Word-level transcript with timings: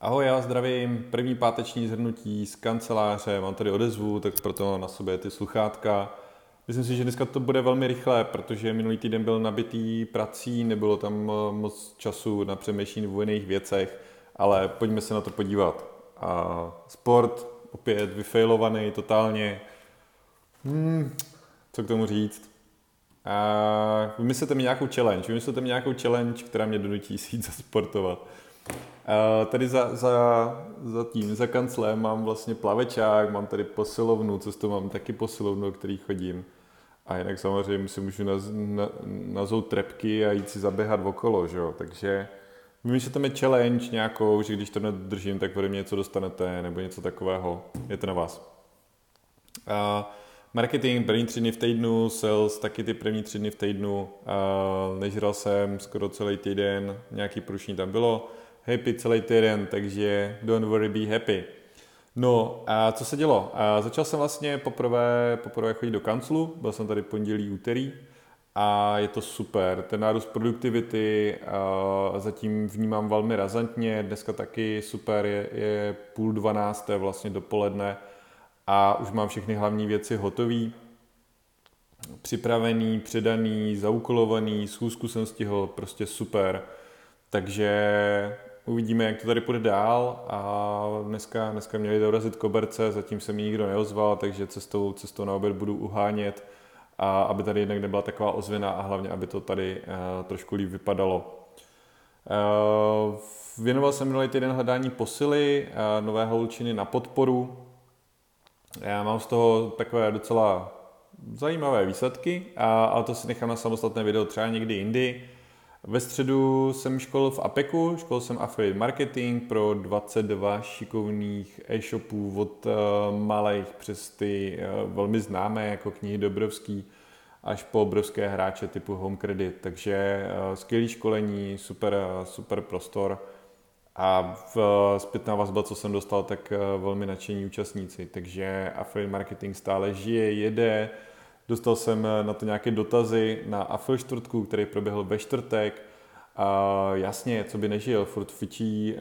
Ahoj, 0.00 0.26
já 0.26 0.40
zdravím. 0.40 1.06
První 1.10 1.34
páteční 1.34 1.88
zhrnutí 1.88 2.46
z 2.46 2.56
kanceláře, 2.56 3.40
mám 3.40 3.54
tady 3.54 3.70
odezvu, 3.70 4.20
tak 4.20 4.40
proto 4.40 4.78
na 4.78 4.88
sobě 4.88 5.18
ty 5.18 5.30
sluchátka. 5.30 6.14
Myslím 6.68 6.84
si, 6.84 6.96
že 6.96 7.02
dneska 7.02 7.24
to 7.24 7.40
bude 7.40 7.60
velmi 7.62 7.86
rychlé, 7.86 8.24
protože 8.24 8.72
minulý 8.72 8.96
týden 8.96 9.24
byl 9.24 9.40
nabitý 9.40 10.04
prací, 10.04 10.64
nebylo 10.64 10.96
tam 10.96 11.30
eh, 11.30 11.52
moc 11.52 11.94
času 11.96 12.44
na 12.44 12.56
přemýšlení 12.56 13.06
o 13.06 13.20
jiných 13.20 13.46
věcech, 13.46 14.00
ale 14.36 14.68
pojďme 14.68 15.00
se 15.00 15.14
na 15.14 15.20
to 15.20 15.30
podívat. 15.30 15.84
A 16.16 16.72
sport, 16.88 17.46
opět 17.70 18.12
vyfailovaný 18.12 18.90
totálně. 18.90 19.60
Hmm, 20.64 21.16
co 21.72 21.82
k 21.82 21.88
tomu 21.88 22.06
říct? 22.06 22.50
A 23.24 24.14
vymyslete 24.18 24.54
mi 24.54 24.62
nějakou 24.62 24.88
challenge, 24.94 25.28
vymyslete 25.28 25.60
mi 25.60 25.66
nějakou 25.66 25.94
challenge, 26.02 26.44
která 26.44 26.66
mě 26.66 26.78
donutí 26.78 27.18
si 27.18 27.36
jít 27.36 27.44
zasportovat. 27.44 28.26
Tady 29.46 29.68
za, 29.68 29.96
za, 29.96 30.66
za 30.84 31.04
tím, 31.04 31.34
za 31.34 31.46
kanclem 31.46 32.02
mám 32.02 32.24
vlastně 32.24 32.54
plavečák, 32.54 33.30
mám 33.30 33.46
tady 33.46 33.64
posilovnu, 33.64 34.38
to 34.38 34.68
mám 34.68 34.88
taky 34.88 35.12
posilovnu, 35.12 35.72
který 35.72 35.96
chodím. 35.96 36.44
A 37.06 37.18
jinak 37.18 37.38
samozřejmě 37.38 37.88
si 37.88 38.00
můžu 38.00 38.24
naz, 38.24 38.42
na, 38.52 38.88
nazout 39.26 39.68
trepky 39.68 40.26
a 40.26 40.32
jít 40.32 40.50
si 40.50 40.58
zaběhat 40.58 41.00
okolo, 41.04 41.46
že 41.46 41.58
jo? 41.58 41.74
Takže 41.78 42.28
vymyslete 42.84 43.18
mi 43.18 43.30
challenge 43.30 43.88
nějakou, 43.92 44.42
že 44.42 44.56
když 44.56 44.70
to 44.70 44.80
nedržím, 44.80 45.38
tak 45.38 45.56
ode 45.56 45.68
mě 45.68 45.76
něco 45.76 45.96
dostanete, 45.96 46.62
nebo 46.62 46.80
něco 46.80 47.00
takového. 47.00 47.64
Je 47.88 47.96
to 47.96 48.06
na 48.06 48.12
vás. 48.12 48.62
A 49.66 50.10
marketing, 50.54 51.06
první 51.06 51.26
tři 51.26 51.40
dny 51.40 51.52
v 51.52 51.56
týdnu, 51.56 52.08
sales, 52.08 52.58
taky 52.58 52.84
ty 52.84 52.94
první 52.94 53.22
tři 53.22 53.38
dny 53.38 53.50
v 53.50 53.54
týdnu. 53.54 54.08
A 54.26 54.36
nežral 54.98 55.34
jsem 55.34 55.80
skoro 55.80 56.08
celý 56.08 56.36
týden, 56.36 57.00
nějaký 57.10 57.40
průšní 57.40 57.76
tam 57.76 57.92
bylo. 57.92 58.30
Happy 58.68 58.94
celý 58.94 59.20
týden, 59.20 59.66
takže 59.70 60.38
don't 60.42 60.66
worry, 60.66 60.88
be 60.88 61.06
happy. 61.06 61.44
No 62.16 62.64
a 62.66 62.92
co 62.92 63.04
se 63.04 63.16
dělo? 63.16 63.50
A 63.54 63.82
začal 63.82 64.04
jsem 64.04 64.18
vlastně 64.18 64.58
poprvé, 64.58 65.38
poprvé 65.42 65.74
chodit 65.74 65.90
do 65.90 66.00
kanclu, 66.00 66.54
byl 66.60 66.72
jsem 66.72 66.86
tady 66.86 67.02
pondělí, 67.02 67.50
úterý 67.50 67.92
a 68.54 68.98
je 68.98 69.08
to 69.08 69.20
super. 69.20 69.82
Ten 69.82 70.00
nárůst 70.00 70.26
produktivity 70.26 71.38
zatím 72.16 72.68
vnímám 72.68 73.08
velmi 73.08 73.36
razantně, 73.36 74.02
dneska 74.02 74.32
taky 74.32 74.82
super, 74.82 75.26
je, 75.26 75.48
je 75.52 75.96
půl 76.14 76.32
dvanácté 76.32 76.96
vlastně 76.96 77.30
dopoledne 77.30 77.96
a 78.66 78.98
už 78.98 79.10
mám 79.10 79.28
všechny 79.28 79.54
hlavní 79.54 79.86
věci 79.86 80.16
hotové, 80.16 80.70
připravený, 82.22 83.00
předaný, 83.00 83.76
zaúkolovaný, 83.76 84.68
schůzku 84.68 85.08
jsem 85.08 85.26
stihl, 85.26 85.66
prostě 85.66 86.06
super. 86.06 86.62
Takže 87.30 88.36
Uvidíme, 88.68 89.04
jak 89.04 89.20
to 89.20 89.26
tady 89.26 89.40
půjde 89.40 89.58
dál 89.58 90.24
a 90.28 90.88
dneska, 91.02 91.50
dneska 91.52 91.78
měli 91.78 91.98
dorazit 91.98 92.36
koberce, 92.36 92.92
zatím 92.92 93.20
se 93.20 93.32
mi 93.32 93.42
nikdo 93.42 93.66
neozval, 93.66 94.16
takže 94.16 94.46
cestou, 94.46 94.92
cestou 94.92 95.24
na 95.24 95.32
oběd 95.32 95.52
budu 95.52 95.74
uhánět, 95.74 96.44
a 96.98 97.22
aby 97.22 97.42
tady 97.42 97.60
jednak 97.60 97.78
nebyla 97.78 98.02
taková 98.02 98.32
ozvěna 98.32 98.70
a 98.70 98.82
hlavně, 98.82 99.08
aby 99.08 99.26
to 99.26 99.40
tady 99.40 99.80
uh, 99.80 100.24
trošku 100.24 100.54
líp 100.54 100.68
vypadalo. 100.68 101.46
Uh, 102.30 103.14
věnoval 103.64 103.92
jsem 103.92 104.08
minulý 104.08 104.28
týden 104.28 104.52
hledání 104.52 104.90
posily, 104.90 105.68
uh, 105.68 106.06
nové 106.06 106.24
holčiny 106.24 106.74
na 106.74 106.84
podporu. 106.84 107.56
Já 108.80 109.02
mám 109.02 109.20
z 109.20 109.26
toho 109.26 109.70
takové 109.70 110.12
docela 110.12 110.72
zajímavé 111.32 111.86
výsledky, 111.86 112.46
a, 112.56 112.84
a 112.84 113.02
to 113.02 113.14
si 113.14 113.28
nechám 113.28 113.48
na 113.48 113.56
samostatné 113.56 114.04
video 114.04 114.24
třeba 114.24 114.46
někdy 114.46 114.74
jindy. 114.74 115.28
Ve 115.88 116.00
středu 116.00 116.72
jsem 116.72 116.98
školil 116.98 117.30
v 117.30 117.38
APEKu, 117.38 117.96
školil 117.98 118.20
jsem 118.20 118.38
affiliate 118.38 118.78
marketing 118.78 119.42
pro 119.48 119.74
22 119.74 120.62
šikovných 120.62 121.60
e-shopů 121.68 122.32
od 122.36 122.66
uh, 122.66 122.72
malých 123.18 123.66
přes 123.78 124.10
ty 124.10 124.58
uh, 124.84 124.92
velmi 124.92 125.20
známé 125.20 125.68
jako 125.68 125.90
knihy 125.90 126.18
Dobrovský 126.18 126.84
až 127.42 127.62
po 127.62 127.82
obrovské 127.82 128.28
hráče 128.28 128.68
typu 128.68 128.94
Home 128.94 129.16
Credit. 129.16 129.56
Takže 129.60 130.26
uh, 130.48 130.54
skvělé 130.54 130.88
školení, 130.88 131.58
super, 131.58 131.96
super 132.24 132.60
prostor 132.60 133.22
a 133.96 134.34
v 134.54 134.56
uh, 134.56 134.98
zpětná 134.98 135.34
vazba, 135.34 135.62
co 135.62 135.74
jsem 135.74 135.92
dostal, 135.92 136.22
tak 136.22 136.52
uh, 136.52 136.82
velmi 136.82 137.06
nadšení 137.06 137.44
účastníci. 137.46 138.06
Takže 138.06 138.72
affiliate 138.76 139.12
marketing 139.12 139.56
stále 139.56 139.94
žije, 139.94 140.32
jede, 140.32 140.90
Dostal 141.48 141.76
jsem 141.76 142.06
eh, 142.06 142.24
na 142.24 142.34
to 142.34 142.44
nějaké 142.44 142.70
dotazy 142.70 143.42
na 143.46 143.62
AFL 143.62 143.96
čtvrtku, 143.96 144.44
který 144.44 144.66
proběhl 144.66 145.04
ve 145.04 145.18
čtvrtek. 145.18 145.82
A 146.36 146.90
jasně, 146.94 147.44
co 147.44 147.58
by 147.58 147.68
nežil, 147.68 148.04
furt 148.04 148.32
fičí, 148.32 148.94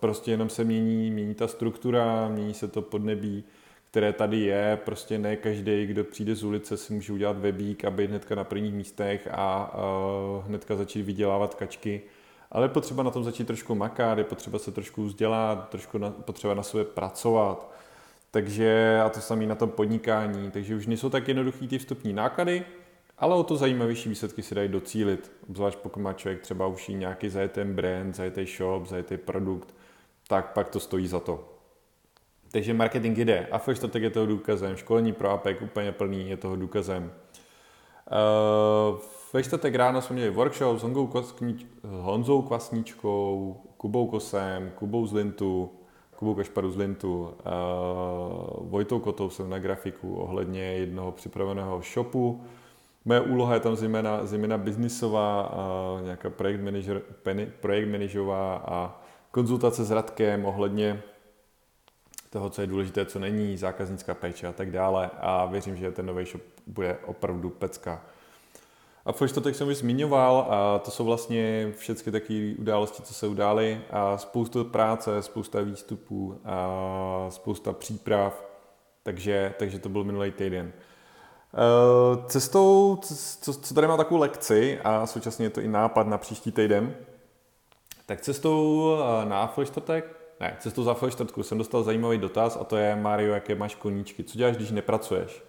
prostě 0.00 0.30
jenom 0.30 0.48
se 0.48 0.64
mění, 0.64 1.10
mění 1.10 1.34
ta 1.34 1.48
struktura, 1.48 2.28
mění 2.28 2.54
se 2.54 2.68
to 2.68 2.82
podnebí, 2.82 3.44
které 3.90 4.12
tady 4.12 4.40
je, 4.40 4.78
prostě 4.84 5.18
ne 5.18 5.36
každý, 5.36 5.86
kdo 5.86 6.04
přijde 6.04 6.34
z 6.34 6.44
ulice, 6.44 6.76
si 6.76 6.92
může 6.92 7.12
udělat 7.12 7.36
webík 7.38 7.84
a 7.84 7.90
být 7.90 8.10
hnedka 8.10 8.34
na 8.34 8.44
prvních 8.44 8.74
místech 8.74 9.28
a 9.32 9.72
hnedka 10.46 10.76
začít 10.76 11.02
vydělávat 11.02 11.54
kačky. 11.54 12.02
Ale 12.52 12.64
je 12.64 12.68
potřeba 12.68 13.02
na 13.02 13.10
tom 13.10 13.24
začít 13.24 13.46
trošku 13.46 13.74
makat, 13.74 14.18
je 14.18 14.24
potřeba 14.24 14.58
se 14.58 14.72
trošku 14.72 15.04
vzdělat, 15.04 15.68
trošku 15.68 15.98
na, 15.98 16.10
potřeba 16.10 16.54
na 16.54 16.62
sebe 16.62 16.84
pracovat. 16.84 17.72
Takže 18.30 19.00
a 19.04 19.08
to 19.08 19.20
samé 19.20 19.46
na 19.46 19.54
tom 19.54 19.70
podnikání, 19.70 20.50
takže 20.50 20.76
už 20.76 20.86
nejsou 20.86 21.10
tak 21.10 21.28
jednoduchý 21.28 21.68
ty 21.68 21.78
vstupní 21.78 22.12
náklady, 22.12 22.64
ale 23.18 23.34
o 23.34 23.42
to 23.42 23.56
zajímavější 23.56 24.08
výsledky 24.08 24.42
si 24.42 24.54
dají 24.54 24.68
docílit, 24.68 25.32
obzvlášť 25.48 25.78
pokud 25.78 26.00
má 26.00 26.12
člověk 26.12 26.40
třeba 26.40 26.66
už 26.66 26.88
nějaký 26.88 27.28
zajetý 27.28 27.60
brand, 27.64 28.14
zajetý 28.14 28.46
shop, 28.46 28.86
zajetý 28.86 29.16
produkt, 29.16 29.74
tak 30.28 30.52
pak 30.52 30.68
to 30.68 30.80
stojí 30.80 31.06
za 31.06 31.20
to. 31.20 31.58
Takže 32.50 32.74
marketing 32.74 33.18
jde. 33.18 33.46
A 33.50 33.58
first 33.58 33.80
strategie 33.80 34.06
je 34.06 34.10
toho 34.10 34.26
důkazem. 34.26 34.76
Školení 34.76 35.12
pro 35.12 35.30
APEC 35.30 35.56
úplně 35.62 35.92
plný 35.92 36.30
je 36.30 36.36
toho 36.36 36.56
důkazem. 36.56 37.12
Uh, 38.92 38.98
ve 39.32 39.42
čtvrtek 39.42 39.74
ráno 39.74 40.02
jsme 40.02 40.14
měli 40.14 40.30
workshop 40.30 40.78
s 40.78 40.82
Honzou, 40.82 41.10
Honzou 41.82 42.42
Kvasničkou, 42.42 43.56
Kubou 43.76 44.06
Kosem, 44.06 44.70
Kubou 44.74 45.06
z 45.06 45.12
Lintu, 45.12 45.70
Kubou 46.18 46.34
Kašparu 46.34 46.70
z 46.70 46.76
Lintu, 46.76 47.22
uh, 47.22 48.70
Vojtou 48.70 48.98
Kotou 48.98 49.30
jsem 49.30 49.50
na 49.50 49.58
grafiku 49.58 50.16
ohledně 50.16 50.62
jednoho 50.62 51.12
připraveného 51.12 51.82
shopu. 51.92 52.44
Moje 53.04 53.20
úloha 53.20 53.54
je 53.54 53.60
tam 53.60 53.76
zejména, 53.76 54.26
zejména 54.26 54.58
biznisová, 54.58 55.52
uh, 55.52 56.04
nějaká 56.04 56.30
projekt, 56.30 56.60
manager, 56.60 57.02
projekt 57.60 57.88
manažová 57.88 58.56
a 58.56 59.00
konzultace 59.30 59.84
s 59.84 59.90
Radkem 59.90 60.44
ohledně 60.44 61.02
toho, 62.30 62.50
co 62.50 62.60
je 62.60 62.66
důležité, 62.66 63.04
co 63.04 63.18
není, 63.18 63.56
zákaznická 63.56 64.14
péče 64.14 64.46
a 64.46 64.52
tak 64.52 64.70
dále. 64.70 65.10
A 65.20 65.46
věřím, 65.46 65.76
že 65.76 65.90
ten 65.90 66.06
nový 66.06 66.24
shop 66.24 66.42
bude 66.66 66.98
opravdu 67.06 67.50
pecka. 67.50 68.02
A 69.08 69.12
v 69.12 69.26
čtvrtek 69.26 69.54
jsem 69.54 69.68
už 69.68 69.76
zmiňoval 69.76 70.46
a 70.50 70.78
to 70.78 70.90
jsou 70.90 71.04
vlastně 71.04 71.72
všechny 71.76 72.12
takové 72.12 72.54
události, 72.58 73.02
co 73.02 73.14
se 73.14 73.26
udály 73.26 73.80
a 73.90 74.18
spoustu 74.18 74.64
práce, 74.64 75.22
spousta 75.22 75.60
výstupů 75.60 76.40
a 76.44 77.26
spousta 77.28 77.72
příprav, 77.72 78.44
takže, 79.02 79.54
takže 79.58 79.78
to 79.78 79.88
byl 79.88 80.04
minulý 80.04 80.30
týden. 80.30 80.72
Eh, 81.54 82.22
cestou, 82.26 82.98
co, 83.40 83.54
co 83.54 83.74
tady 83.74 83.86
má 83.86 83.96
takovou 83.96 84.20
lekci 84.20 84.80
a 84.84 85.06
současně 85.06 85.46
je 85.46 85.50
to 85.50 85.60
i 85.60 85.68
nápad 85.68 86.06
na 86.06 86.18
příští 86.18 86.52
týden, 86.52 86.94
tak 88.06 88.20
cestou 88.20 88.92
eh, 89.22 89.28
na 89.28 89.54
čtvrtek, 89.64 90.16
ne, 90.40 90.56
cestou 90.60 90.82
za 90.82 90.96
čtvrtku 91.10 91.42
jsem 91.42 91.58
dostal 91.58 91.82
zajímavý 91.82 92.18
dotaz 92.18 92.58
a 92.60 92.64
to 92.64 92.76
je 92.76 92.96
Mario, 92.96 93.34
jaké 93.34 93.54
máš 93.54 93.74
koníčky, 93.74 94.24
co 94.24 94.38
děláš, 94.38 94.56
když 94.56 94.70
nepracuješ? 94.70 95.42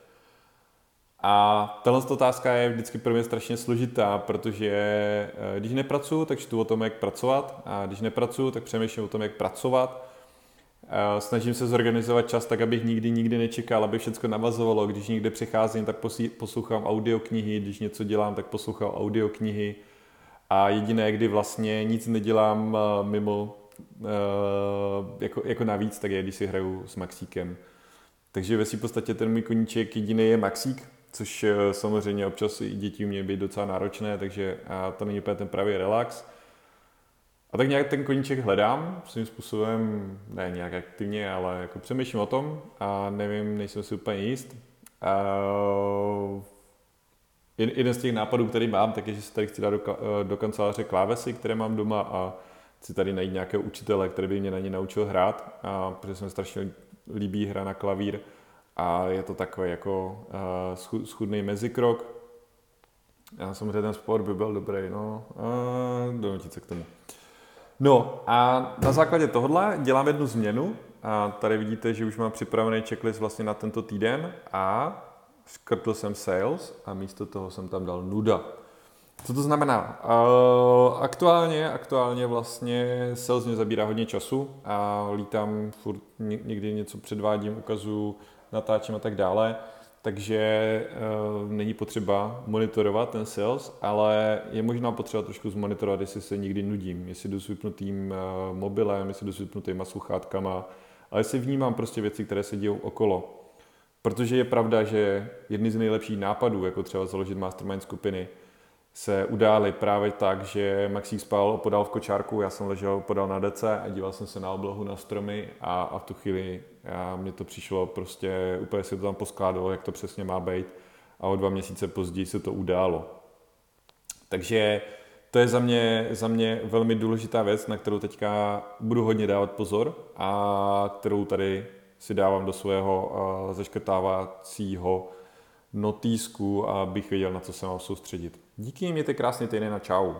A 1.24 1.82
tahle 1.84 2.02
otázka 2.10 2.54
je 2.54 2.70
vždycky 2.70 2.98
pro 2.98 3.14
mě 3.14 3.24
strašně 3.24 3.58
složitá, 3.58 4.18
protože 4.18 4.70
eh, 5.56 5.60
když 5.60 5.72
nepracuju, 5.72 6.26
tak 6.26 6.40
čtu 6.40 6.60
o 6.60 6.66
tom, 6.66 6.82
jak 6.82 6.94
pracovat 6.94 7.62
a 7.66 7.86
když 7.86 8.02
nepracuju, 8.02 8.52
tak 8.52 8.64
přemýšlím 8.64 9.06
o 9.06 9.08
tom, 9.08 9.22
jak 9.22 9.32
pracovat. 9.32 10.10
Eh, 10.84 11.22
snažím 11.22 11.54
se 11.54 11.68
zorganizovat 11.68 12.30
čas 12.30 12.46
tak, 12.46 12.62
abych 12.62 12.84
nikdy, 12.84 13.12
nikdy 13.12 13.38
nečekal, 13.38 13.84
aby 13.84 14.00
všechno 14.00 14.30
navazovalo. 14.30 14.88
Když 14.88 15.08
někde 15.08 15.30
přicházím, 15.30 15.86
tak 15.86 15.96
poslouchám 16.38 16.84
audioknihy, 16.86 17.60
když 17.60 17.80
něco 17.80 18.04
dělám, 18.04 18.36
tak 18.36 18.46
poslouchám 18.46 18.90
audioknihy. 18.90 19.76
A 20.50 20.70
jediné, 20.70 21.12
kdy 21.12 21.28
vlastně 21.28 21.84
nic 21.84 22.08
nedělám 22.08 22.78
eh, 22.78 23.04
mimo 23.04 23.56
jako, 25.20 25.42
jako 25.46 25.64
navíc, 25.64 26.00
tak 26.00 26.12
je, 26.12 26.24
když 26.24 26.36
si 26.36 26.48
hraju 26.48 26.84
s 26.88 26.96
Maxíkem. 26.96 27.58
Takže 28.32 28.58
ve 28.58 28.66
v 28.66 28.82
podstatě 28.82 29.14
ten 29.14 29.32
můj 29.32 29.42
koníček 29.42 29.96
jediný 29.96 30.24
je 30.24 30.38
Maxík, 30.38 30.88
což 31.12 31.44
eh, 31.44 31.74
samozřejmě 31.74 32.26
občas 32.26 32.62
i 32.62 32.70
děti 32.70 33.06
mě 33.06 33.24
být 33.24 33.40
docela 33.40 33.66
náročné, 33.66 34.18
takže 34.18 34.58
to 34.98 35.06
není 35.06 35.20
úplně 35.20 35.36
ten 35.36 35.48
pravý 35.48 35.78
relax. 35.78 36.26
A 37.52 37.58
tak 37.58 37.70
nějak 37.70 37.88
ten 37.88 38.04
koníček 38.04 38.40
hledám, 38.40 39.02
svým 39.06 39.26
způsobem, 39.26 40.20
ne 40.28 40.52
nějak 40.54 40.74
aktivně, 40.74 41.32
ale 41.32 41.62
jako 41.62 41.80
přemýšlím 41.80 42.22
o 42.22 42.26
tom 42.26 42.62
a 42.80 43.10
nevím, 43.10 43.58
nejsem 43.58 43.84
si 43.84 43.96
úplně 43.96 44.18
jist. 44.18 44.56
A 45.02 45.16
jeden 47.58 47.94
z 47.94 47.98
těch 47.98 48.14
nápadů, 48.14 48.48
který 48.48 48.68
mám, 48.68 48.92
tak 48.92 49.08
je, 49.08 49.14
že 49.14 49.22
si 49.22 49.34
tady 49.34 49.48
chci 49.48 49.62
dát 49.62 49.70
do, 49.70 49.82
do 50.24 50.38
kanceláře 50.38 50.84
klávesy, 50.84 51.34
které 51.34 51.56
mám 51.56 51.76
doma 51.76 52.02
a 52.02 52.34
si 52.82 52.94
tady 52.94 53.14
najít 53.14 53.34
nějakého 53.34 53.64
učitele, 53.64 54.10
který 54.10 54.28
by 54.28 54.40
mě 54.40 54.52
na 54.52 54.60
ně 54.60 54.70
naučil 54.70 55.06
hrát, 55.06 55.60
a, 55.64 55.92
protože 55.92 56.16
se 56.16 56.24
mi 56.26 56.32
strašně 56.32 56.70
líbí 57.16 57.46
hra 57.46 57.64
na 57.64 57.74
klavír 57.74 58.20
a 58.80 59.06
je 59.08 59.24
to 59.24 59.34
takový 59.34 59.70
jako 59.70 60.20
uh, 60.94 61.06
schudný 61.06 61.42
mezikrok. 61.42 62.06
Já 63.38 63.54
samozřejmě 63.54 63.82
ten 63.82 63.94
sport 63.94 64.24
by 64.24 64.34
byl 64.34 64.54
dobrý, 64.54 64.90
no, 64.90 65.24
uh, 65.36 66.22
donutit 66.22 66.54
se 66.54 66.60
k 66.60 66.66
tomu. 66.66 66.84
No 67.80 68.24
a 68.28 68.60
na 68.84 68.92
základě 68.92 69.28
tohohle 69.28 69.80
dělám 69.84 70.08
jednu 70.08 70.26
změnu 70.26 70.76
a 71.04 71.30
tady 71.30 71.58
vidíte, 71.58 71.94
že 71.94 72.06
už 72.06 72.18
mám 72.18 72.32
připravený 72.32 72.82
checklist 72.82 73.20
vlastně 73.20 73.46
na 73.46 73.54
tento 73.54 73.82
týden 73.82 74.34
a 74.54 74.96
škrtl 75.46 75.94
jsem 75.94 76.16
sales 76.16 76.82
a 76.86 76.94
místo 76.94 77.26
toho 77.26 77.52
jsem 77.52 77.68
tam 77.68 77.86
dal 77.86 78.04
nuda. 78.04 78.42
Co 79.26 79.34
to 79.34 79.42
znamená? 79.42 80.00
Uh, 80.04 81.04
aktuálně, 81.04 81.72
aktuálně 81.72 82.28
vlastně 82.28 83.12
sales 83.14 83.46
mě 83.46 83.56
zabírá 83.56 83.86
hodně 83.86 84.06
času 84.06 84.50
a 84.66 85.08
lítám 85.14 85.72
furt 85.72 86.02
někdy 86.20 86.74
něco 86.74 86.98
předvádím, 86.98 87.58
ukazuju, 87.58 88.16
natáčím 88.52 88.96
a 88.96 89.00
tak 89.00 89.16
dále, 89.16 89.56
takže 90.02 90.88
uh, 91.44 91.52
není 91.52 91.74
potřeba 91.74 92.44
monitorovat 92.48 93.10
ten 93.10 93.26
sales, 93.26 93.78
ale 93.82 94.42
je 94.52 94.62
možná 94.64 94.92
potřeba 94.92 95.24
trošku 95.24 95.50
zmonitorovat, 95.50 96.02
jestli 96.02 96.22
se 96.22 96.38
někdy 96.38 96.64
nudím, 96.64 97.08
jestli 97.08 97.30
jdu 97.30 97.40
s 97.40 97.48
vypnutým 97.48 98.12
uh, 98.12 98.58
mobilem, 98.58 99.08
jestli 99.08 99.26
jdu 99.26 99.32
s 99.32 99.40
vypnutýma 99.40 99.86
sluchátkama, 99.86 100.70
ale 101.12 101.20
jestli 101.20 101.40
vnímám 101.40 101.74
prostě 101.74 102.02
věci, 102.02 102.26
které 102.26 102.44
se 102.44 102.58
dějou 102.58 102.78
okolo. 102.78 103.36
Protože 104.02 104.38
je 104.38 104.44
pravda, 104.44 104.84
že 104.84 105.30
jedny 105.50 105.72
z 105.72 105.76
nejlepších 105.76 106.20
nápadů, 106.20 106.66
jako 106.66 106.84
třeba 106.84 107.06
založit 107.06 107.38
mastermind 107.38 107.84
skupiny, 107.84 108.28
se 109.00 109.26
udály 109.26 109.72
právě 109.72 110.12
tak, 110.12 110.46
že 110.46 110.90
Maxík 110.94 111.20
spal 111.20 111.58
podal 111.58 111.84
v 111.84 111.90
kočárku, 111.90 112.42
já 112.42 112.50
jsem 112.50 112.68
ležel 112.68 113.00
podal 113.00 113.28
na 113.28 113.40
dece 113.40 113.80
a 113.80 113.90
díval 113.90 114.12
jsem 114.12 114.28
se 114.28 114.40
na 114.40 114.52
oblohu 114.52 114.84
na 114.84 114.96
stromy 114.96 115.50
a, 115.62 115.82
a 115.82 116.00
v 116.00 116.04
tu 116.04 116.14
chvíli 116.14 116.64
já, 116.84 117.20
to 117.36 117.44
přišlo 117.44 117.86
prostě, 117.86 118.60
úplně 118.62 118.84
se 118.84 118.96
to 118.96 119.02
tam 119.02 119.16
poskládalo, 119.16 119.72
jak 119.72 119.84
to 119.84 119.92
přesně 119.92 120.24
má 120.24 120.40
být 120.40 120.66
a 121.20 121.28
o 121.28 121.36
dva 121.36 121.50
měsíce 121.50 121.88
později 121.88 122.26
se 122.26 122.40
to 122.40 122.54
událo. 122.54 123.06
Takže 124.30 124.82
to 125.32 125.40
je 125.40 125.48
za 125.48 125.60
mě, 125.60 126.08
za 126.12 126.28
mě 126.28 126.62
velmi 126.64 126.96
důležitá 126.96 127.44
věc, 127.44 127.68
na 127.68 127.78
kterou 127.78 128.00
teďka 128.00 128.64
budu 128.80 129.04
hodně 129.04 129.28
dávat 129.28 129.52
pozor 129.52 129.96
a 130.16 130.96
kterou 131.00 131.26
tady 131.26 131.68
si 132.00 132.14
dávám 132.14 132.46
do 132.46 132.54
svého 132.54 133.50
zaškrtávacího 133.52 135.10
notýsku, 135.74 136.70
abych 136.70 137.10
věděl, 137.10 137.34
na 137.34 137.40
co 137.40 137.54
se 137.54 137.66
mám 137.66 137.80
soustředit. 137.80 138.49
Díky, 138.62 138.92
mějte 138.92 139.14
krásný 139.14 139.48
týden 139.48 139.74
a 139.74 139.80
čau. 139.80 140.14